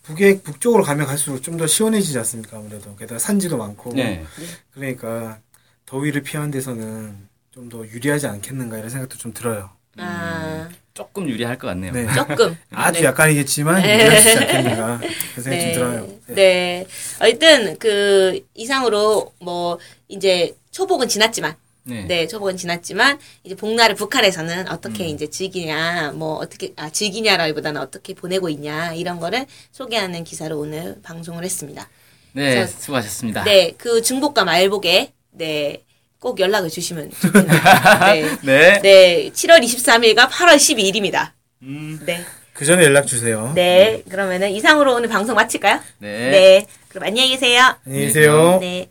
북에 0.08 0.40
북쪽으로 0.40 0.82
가면 0.82 1.06
갈수록 1.06 1.42
좀 1.42 1.56
더 1.58 1.66
시원해지지 1.66 2.16
않습니까? 2.18 2.56
아무래도 2.58 2.94
게다가 2.96 3.18
산지도 3.18 3.56
많고 3.56 3.92
네. 3.94 4.24
그러니까 4.72 5.38
더위를 5.86 6.22
피하는 6.22 6.50
데서는 6.50 7.28
좀 7.50 7.68
더 7.68 7.84
유리하지 7.86 8.26
않겠는가 8.28 8.78
이런 8.78 8.88
생각도 8.88 9.18
좀 9.18 9.32
들어요. 9.34 9.70
아, 9.96 10.68
조금 10.94 11.28
유리할 11.28 11.58
것 11.58 11.66
같네요. 11.66 11.92
네. 11.92 12.06
조금. 12.14 12.56
아주 12.70 13.00
네. 13.00 13.06
약간이겠지만 13.06 13.82
유리할 13.82 14.20
수 14.22 14.28
있지 14.28 14.38
않겠는가 14.38 14.98
그런 14.98 15.42
생각이 15.42 15.56
네. 15.56 15.62
좀 15.64 15.82
들어요. 15.82 16.06
네. 16.28 16.34
네. 16.34 16.86
어쨌든 17.20 17.76
그 17.78 18.40
이상으로 18.54 19.32
뭐 19.40 19.78
이제 20.06 20.54
초복은 20.70 21.08
지났지만 21.08 21.56
네. 21.88 22.04
네, 22.06 22.26
초복은 22.26 22.56
지났지만 22.56 23.18
이제 23.44 23.54
복날을 23.54 23.94
북한에서는 23.94 24.68
어떻게 24.68 25.06
이제 25.06 25.28
즐기냐, 25.28 26.12
뭐 26.14 26.34
어떻게 26.36 26.72
아 26.76 26.90
즐기냐라기보다는 26.90 27.80
어떻게 27.80 28.14
보내고 28.14 28.48
있냐 28.50 28.92
이런 28.92 29.18
거를 29.20 29.46
소개하는 29.72 30.24
기사로 30.24 30.58
오늘 30.58 30.96
방송을 31.02 31.44
했습니다. 31.44 31.88
네, 32.32 32.54
저- 32.54 32.66
수고하셨습니다. 32.66 33.44
네, 33.44 33.74
그 33.78 34.02
중복과 34.02 34.44
말복에 34.44 35.12
네. 35.32 35.82
꼭 36.20 36.40
연락을 36.40 36.68
주시면 36.68 37.10
좋겠네요. 37.20 37.48
네. 38.12 38.36
네. 38.42 38.80
네, 38.82 39.30
7월 39.32 39.62
23일과 39.62 40.28
8월 40.28 40.56
12일입니다. 40.56 41.30
음, 41.62 42.00
네. 42.04 42.24
그 42.52 42.64
전에 42.64 42.84
연락 42.84 43.06
주세요. 43.06 43.52
네. 43.54 44.02
그러면은 44.10 44.50
이상으로 44.50 44.94
오늘 44.94 45.08
방송 45.08 45.36
마칠까요? 45.36 45.80
네. 46.00 46.30
네. 46.30 46.66
그럼 46.88 47.04
안녕히 47.04 47.30
계세요. 47.30 47.76
안녕히 47.86 48.06
계세요. 48.06 48.58
네. 48.60 48.90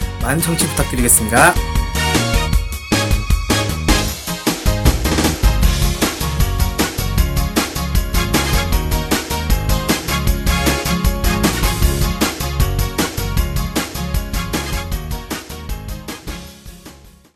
많은 0.21 0.39
청취 0.41 0.67
부탁드리겠습니다. 0.67 1.70